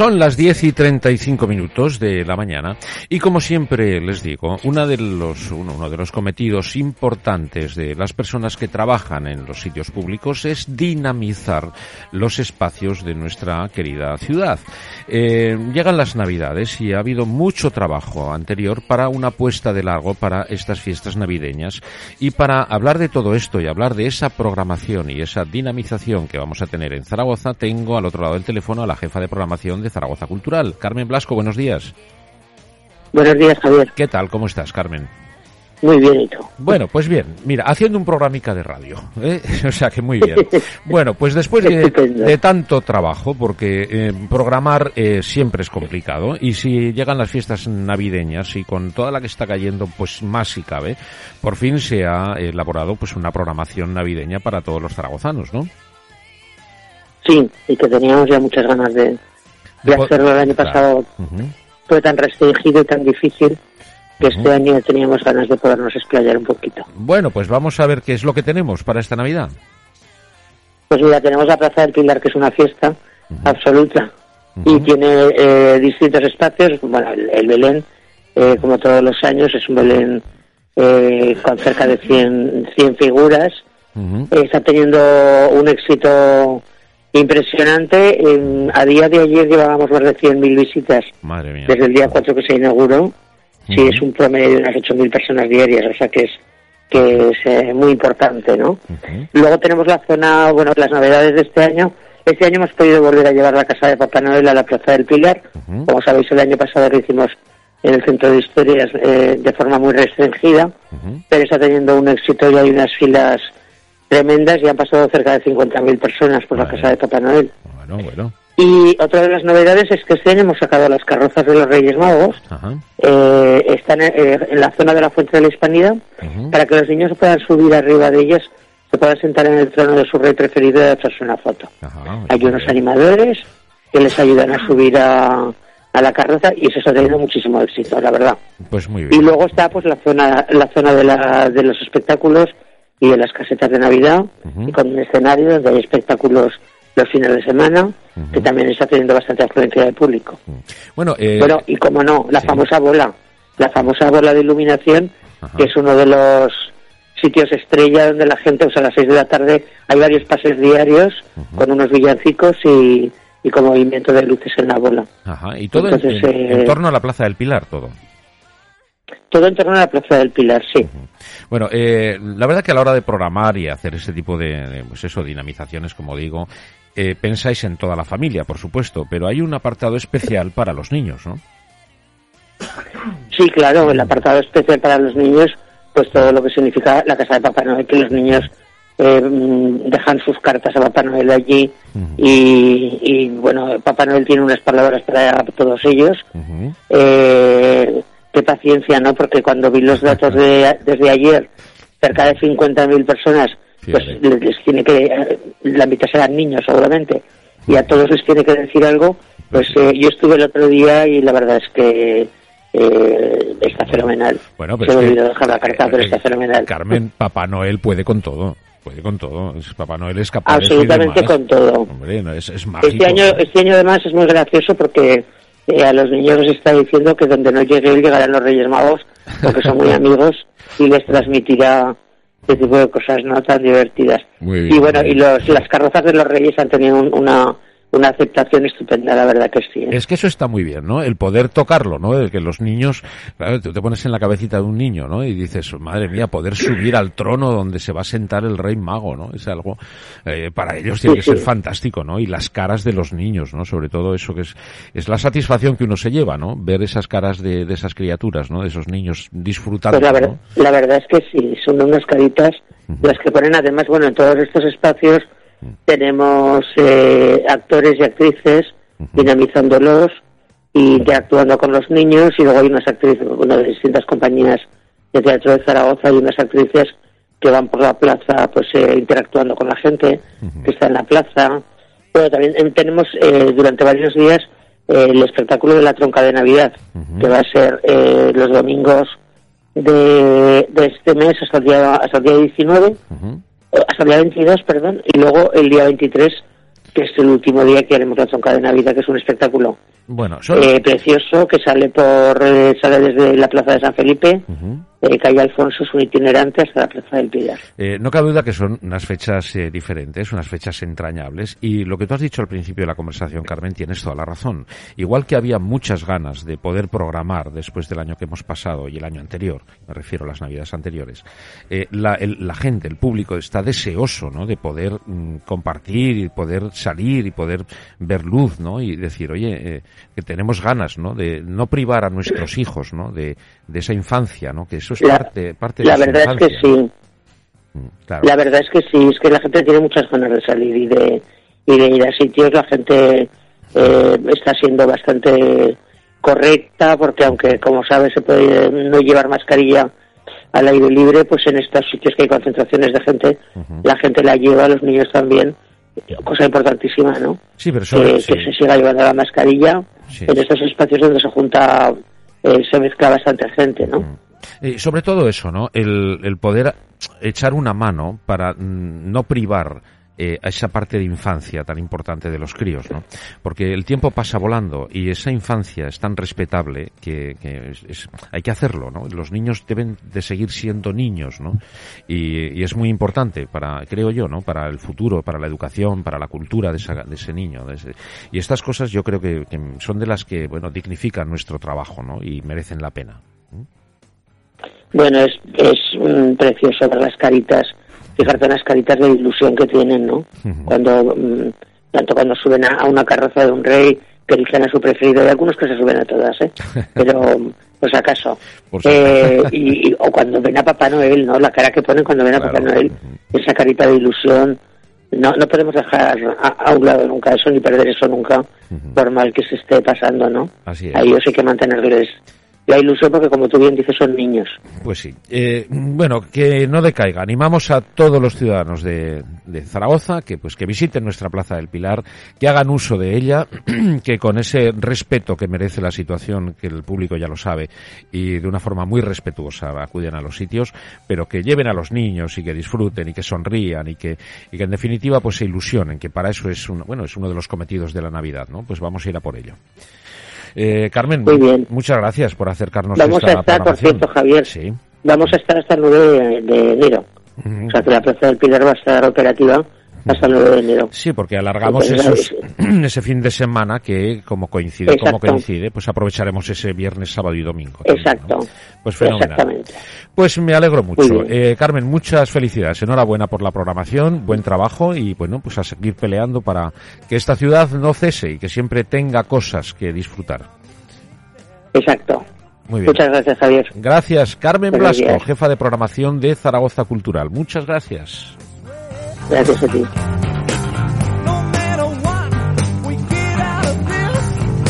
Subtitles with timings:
[0.00, 2.78] Son las 10 y 35 minutos de la mañana
[3.10, 8.14] y como siempre les digo, una de los, uno, de los cometidos importantes de las
[8.14, 11.72] personas que trabajan en los sitios públicos es dinamizar
[12.12, 14.58] los espacios de nuestra querida ciudad.
[15.06, 20.14] Eh, llegan las navidades y ha habido mucho trabajo anterior para una puesta de largo
[20.14, 21.82] para estas fiestas navideñas
[22.18, 26.38] y para hablar de todo esto y hablar de esa programación y esa dinamización que
[26.38, 29.28] vamos a tener en Zaragoza, tengo al otro lado del teléfono a la jefa de
[29.28, 30.76] programación de Zaragoza Cultural.
[30.78, 31.94] Carmen Blasco, buenos días.
[33.12, 33.92] Buenos días, Javier.
[33.94, 34.30] ¿Qué tal?
[34.30, 35.08] ¿Cómo estás, Carmen?
[35.82, 36.38] Muy bien, ¿y tú?
[36.58, 39.40] Bueno, pues bien, mira, haciendo un programica de radio, ¿eh?
[39.66, 40.46] o sea que muy bien.
[40.84, 46.92] Bueno, pues después de tanto trabajo, porque eh, programar eh, siempre es complicado, y si
[46.92, 50.96] llegan las fiestas navideñas y con toda la que está cayendo, pues más si cabe,
[51.40, 55.66] por fin se ha elaborado pues una programación navideña para todos los zaragozanos, ¿no?
[57.26, 59.16] Sí, y que teníamos ya muchas ganas de,
[59.82, 60.70] de po- hacerlo el año Claro.
[60.72, 60.98] pasado.
[61.18, 61.48] Ujú.
[61.86, 63.58] Fue tan restringido y tan difícil
[64.18, 64.38] que Ujú.
[64.38, 66.82] este año teníamos ganas de podernos explayar un poquito.
[66.94, 69.48] Bueno, pues vamos a ver qué es lo que tenemos para esta Navidad.
[70.88, 72.90] Pues mira, tenemos la Plaza del Pilar, que es una fiesta
[73.30, 73.40] Ujú.
[73.44, 74.10] absoluta
[74.56, 74.76] Ujú.
[74.76, 76.80] y tiene eh, distintos espacios.
[76.82, 77.84] Bueno, el, el Belén,
[78.34, 80.22] eh, como todos los años, es un Belén
[80.76, 83.52] eh, con cerca de 100, 100 figuras.
[84.30, 84.98] Está teniendo
[85.50, 86.62] un éxito
[87.12, 88.20] impresionante.
[88.20, 91.64] En- a día de ayer llevábamos más de 100.000 visitas Madre mía.
[91.68, 93.12] desde el día 4 que se inauguró.
[93.68, 93.88] Sí, Ujú.
[93.90, 96.30] es un promedio de unas 8.000 personas diarias, o sea que es
[96.88, 98.76] que es eh, muy importante, ¿no?
[99.32, 101.92] Luego tenemos la zona, bueno, las novedades de este año.
[102.24, 104.90] Este año hemos podido volver a llevar la casa de Papá Noel a la Plaza
[104.92, 105.40] del Pilar.
[105.86, 107.28] Como sabéis, el año pasado lo hicimos
[107.84, 110.70] en el Centro de Historias eh, de forma muy restringida
[111.30, 113.40] pero está teniendo un éxito y hay unas filas
[114.14, 117.50] tremendas y han pasado cerca de 50.000 personas por la casa de Papá Noel.
[117.76, 118.32] Bueno, bueno.
[118.56, 121.66] Y otra de las novedades es que este año hemos sacado las carrozas de los
[121.66, 122.74] Reyes Magos, Ajá.
[122.98, 125.94] eh, están eh, en la zona de la Fuente de la Hispanidad,
[126.50, 128.42] para que los niños puedan subir arriba de ellas,
[128.90, 131.68] se puedan sentar en el trono de su rey preferido y hacerse una foto.
[131.80, 132.18] Ajá.
[132.28, 133.38] Hay unos animadores
[133.92, 135.50] que les ayudan a subir a,
[135.92, 138.36] a la carroza y eso está teniendo muchísimo éxito, la verdad.
[138.68, 139.24] Pues muy Y bien.
[139.24, 142.46] luego está pues la zona la zona de, la, de los espectáculos
[143.00, 144.24] y de las casetas de Navidad,
[144.66, 146.52] y con un escenario donde hay espectáculos
[146.96, 147.90] los fines de semana,
[148.32, 150.38] que también está teniendo bastante afluencia de público.
[150.94, 152.46] Bueno, eh, Bueno, y como no, la sí.
[152.46, 153.12] famosa bola,
[153.56, 155.10] la famosa bola de iluminación,
[155.56, 156.52] que es uno de los
[157.20, 160.24] sitios estrella donde la gente, o sea, a las seis de la tarde hay varios
[160.24, 161.14] pases diarios
[161.54, 163.10] con unos villancicos y,
[163.42, 165.04] y con movimiento de luces en la bola.
[165.24, 167.88] Ajá, y todo en- Entonces, en, eh, en torno a la Plaza del Pilar, todo.
[169.28, 170.86] Todo en torno a la Plaza del Pilar, sí.
[171.48, 174.68] Bueno, eh, la verdad que a la hora de programar y hacer ese tipo de,
[174.68, 176.48] de, pues eso, dinamizaciones, como digo,
[176.96, 180.90] eh, pensáis en toda la familia, por supuesto, pero hay un apartado especial para los
[180.90, 181.38] niños, ¿no?
[183.36, 185.50] Sí, claro, el apartado especial para los niños,
[185.94, 188.42] pues todo lo que significa la casa de Papá Noel, que los niños
[188.98, 191.70] eh, mm, dejan sus cartas a Papá Noel allí
[192.18, 196.18] y, y, bueno, Papá Noel tiene unas palabras para todos ellos.
[196.34, 196.74] Ujú.
[196.90, 197.39] Eh,
[198.32, 199.14] qué paciencia, ¿no?
[199.14, 201.48] Porque cuando vi los datos de, desde ayer,
[202.00, 203.48] cerca de 50.000 personas,
[203.90, 207.22] pues les, les tiene que, eh, la mitad serán niños seguramente,
[207.66, 209.16] y a todos les tiene que decir algo,
[209.50, 212.28] pues eh, yo estuve el otro día y la verdad es que
[212.72, 214.38] eh, está fenomenal.
[214.56, 216.64] Bueno, Se pero me es que- olvidó dejar la carta, pero eh, está fenomenal.
[216.64, 218.56] Carmen, Papá Noel puede con todo.
[218.84, 219.54] Puede con todo.
[219.76, 221.72] Papá Noel es capaz de Absolutamente de con todo.
[221.82, 222.92] Hombre, no, es, es mágico.
[222.92, 225.22] Este año, este año además es muy gracioso porque
[225.74, 228.68] eh, a los niños les está diciendo que donde no llegue él llegarán los Reyes
[228.68, 229.00] Magos
[229.42, 230.36] porque son muy amigos
[230.78, 231.94] y les transmitirá
[232.42, 234.20] este tipo de cosas no tan divertidas.
[234.40, 237.54] Muy bien, y bueno, y los, las carrozas de los Reyes han tenido un- una,
[237.92, 239.80] una aceptación estupenda, la verdad que sí.
[239.80, 239.88] ¿eh?
[239.90, 241.02] Es que eso está muy bien, ¿no?
[241.02, 242.16] El poder tocarlo, ¿no?
[242.18, 243.02] El que los niños,
[243.36, 245.24] claro, tú te pones en la cabecita de un niño, ¿no?
[245.24, 248.76] Y dices, madre mía, poder subir al trono donde se va a sentar el rey
[248.76, 249.30] mago, ¿no?
[249.34, 249.76] Es algo,
[250.24, 252.20] eh, para ellos tiene Sí, que ser fantástico, ¿no?
[252.20, 253.64] Y las caras de los niños, ¿no?
[253.64, 254.54] Sobre todo eso que es,
[254.94, 256.54] es la satisfacción que uno se lleva, ¿no?
[256.56, 258.62] Ver esas caras de, de esas criaturas, ¿no?
[258.62, 260.38] De esos niños disfrutando, Pues la, ver- ¿no?
[260.62, 262.50] la verdad es que sí, son unas caritas
[263.02, 265.18] las que ponen además, bueno, en todos estos espacios
[265.84, 268.66] tenemos eh, actores y actrices
[269.12, 270.08] dinamizándolos
[270.72, 274.60] y interactuando con los niños y luego hay unas actrices, bueno, de distintas compañías
[275.12, 276.86] de teatro de Zaragoza y unas actrices
[277.40, 280.20] que van por la plaza pues eh, interactuando con la gente
[280.64, 281.62] que está en la plaza.
[282.12, 284.38] Bueno, también eh, tenemos eh, durante varios días
[284.88, 286.72] eh, el espectáculo de la tronca de Navidad,
[287.20, 289.08] que va a ser eh, los domingos
[289.74, 293.26] de, de este mes hasta el día, hasta el día 19, Ujú.
[293.26, 293.38] eh,
[293.72, 296.28] hasta el día 22, perdón, y luego el día 23,
[296.94, 299.78] que es el último día que haremos la tronca de Navidad, que es un espectáculo
[300.06, 304.78] Bueno, eh, precioso que sale por eh, sale desde la plaza de San Felipe, Ujú.
[305.02, 307.58] Eh, calle Alfonso, es un itinerante hasta la plaza del Pilar.
[307.78, 311.56] Eh, no cabe duda que son unas fechas eh, diferentes, unas fechas entrañables.
[311.60, 314.24] Y lo que tú has dicho al principio de la conversación, Carmen, tienes toda la
[314.24, 314.66] razón.
[314.96, 318.98] Igual que había muchas ganas de poder programar después del año que hemos pasado y
[318.98, 321.24] el año anterior, me refiero a las navidades anteriores,
[321.70, 322.18] eh, la,
[322.54, 324.44] gente, el público está deseoso ¿no?
[324.44, 327.64] de poder mm, compartir y poder salir y poder
[327.98, 328.80] ver luz ¿no?
[328.80, 329.82] y decir, oye,
[330.14, 331.14] que tenemos ganas ¿no?
[331.14, 333.12] de no privar a nuestros hijos ¿no?
[333.12, 334.66] de, de esa infancia, ¿no?
[334.66, 336.90] que eso es La- parte, parte La de su verdad es que sí,
[337.72, 338.22] Mm, Claro.
[338.26, 340.86] la verdad es que sí, es que la gente tiene muchas ganas de salir y
[340.88, 341.22] de,
[341.66, 343.28] y de ir a sitios, la gente
[343.76, 345.76] eh, está siendo bastante
[346.20, 349.88] correcta porque aunque como sabes se puede no llevar mascarilla
[350.52, 353.38] al aire libre, pues en estos sitios que hay concentraciones de gente,
[353.84, 355.54] la gente la lleva, los niños también,
[356.24, 357.38] cosa importantísima, ¿no?
[357.56, 358.32] Sí, pero que, sobre, sí.
[358.32, 360.24] que se siga llevando la mascarilla Sí.
[360.26, 361.94] en estos espacios donde se junta,
[362.42, 364.18] eh, se mezcla bastante gente, ¿no?
[364.62, 365.70] Eh, sobre todo eso, ¿no?
[365.72, 366.74] El, el poder
[367.20, 369.82] echar una mano para mm, no privar
[370.22, 373.02] eh, a esa parte de infancia tan importante de los críos, ¿no?
[373.42, 378.10] Porque el tiempo pasa volando y esa infancia es tan respetable que, que es- es-
[378.30, 379.08] hay que hacerlo, ¿no?
[379.08, 381.58] Los niños deben de seguir siendo niños, ¿no?
[382.06, 384.42] Y, es muy importante para, creo yo, ¿no?
[384.42, 387.64] Para el futuro, para la educación, para la cultura de, esa- de ese niño.
[387.64, 387.94] de ese-
[388.30, 392.02] y estas cosas yo creo que, que son de las que, bueno, dignifican nuestro trabajo,
[392.02, 392.22] ¿no?
[392.22, 393.22] Y merecen la pena.
[394.92, 395.78] Bueno, es, es
[396.38, 397.66] precioso ver las caritas,
[398.16, 400.24] fijarte en las caritas de ilusión que tienen, ¿no?
[400.64, 401.50] Cuando, mm,
[401.92, 405.28] tanto cuando suben a, una carroza de un rey, que eligen a su preferido, hay
[405.28, 406.50] algunos que se suben a todas, ¿eh?
[406.94, 407.20] Pero,
[407.80, 408.38] pues acaso.
[408.70, 411.38] Por Eh, y, y- o cuando ven a Papá Noel, ¿no?
[411.38, 412.52] La cara que ponen cuando ven a Claro.
[412.54, 412.92] Papá Noel,
[413.32, 414.58] esa carita de ilusión.
[415.12, 418.44] No, no podemos dejar a, a un lado nunca eso, ni perder eso nunca,
[418.94, 420.48] por mal que se esté pasando, ¿no?
[420.64, 420.94] Así es.
[420.94, 422.08] A ellos hay que mantenerles
[422.70, 424.48] la ilusión porque, como tú bien dices, son niños.
[424.82, 425.14] Pues sí.
[425.28, 427.22] Eh, bueno, que no decaiga.
[427.22, 431.68] Animamos a todos los ciudadanos de, de Zaragoza que pues que visiten nuestra Plaza del
[431.68, 432.02] Pilar,
[432.38, 433.46] que hagan uso de ella,
[434.04, 437.68] que con ese respeto que merece la situación, que el público ya lo sabe,
[438.12, 440.72] y de una forma muy respetuosa acuden a los sitios,
[441.06, 444.16] pero que lleven a los niños y que disfruten y que sonrían y que,
[444.52, 447.28] y que en definitiva pues se ilusionen, que para eso es uno, bueno, es uno
[447.28, 448.62] de los cometidos de la Navidad, ¿no?
[448.62, 449.54] Pues vamos a ir a por ello.
[450.54, 451.66] Eh, Carmen, Muy bien.
[451.70, 454.46] muchas gracias por acercarnos Vamos esta a estar, por cierto, Javier.
[454.46, 454.72] Sí.
[455.04, 457.04] Vamos a estar hasta el 9 de, de enero.
[457.38, 459.64] O sea que la Plaza del Pilar va a estar operativa
[460.06, 460.88] hasta el 9 de enero.
[460.90, 465.88] Sí, porque alargamos esos, claro, ese fin de semana que, como coincide, como coincide, pues
[465.88, 467.78] aprovecharemos ese viernes, sábado y domingo.
[467.84, 468.36] también, Exacto.
[468.38, 468.46] ¿no?
[468.82, 469.30] Pues fenomenal.
[469.30, 469.74] Exactamente.
[470.14, 471.22] Pues me alegro mucho.
[471.28, 472.82] Eh, Carmen, muchas felicidades.
[472.82, 476.72] Enhorabuena por la programación, buen trabajo y bueno, pues a seguir peleando para
[477.08, 480.42] que esta ciudad no cese y que siempre tenga cosas que disfrutar.
[481.72, 482.24] Exacto.
[482.68, 482.92] Muy bien.
[482.92, 483.66] Muchas gracias, Javier.
[483.74, 485.24] Gracias, Carmen Buenos Blasco, días.
[485.24, 487.28] jefa de programación de Zaragoza Cultural.
[487.30, 488.36] Muchas gracias.
[489.28, 490.19] Gracias a ti.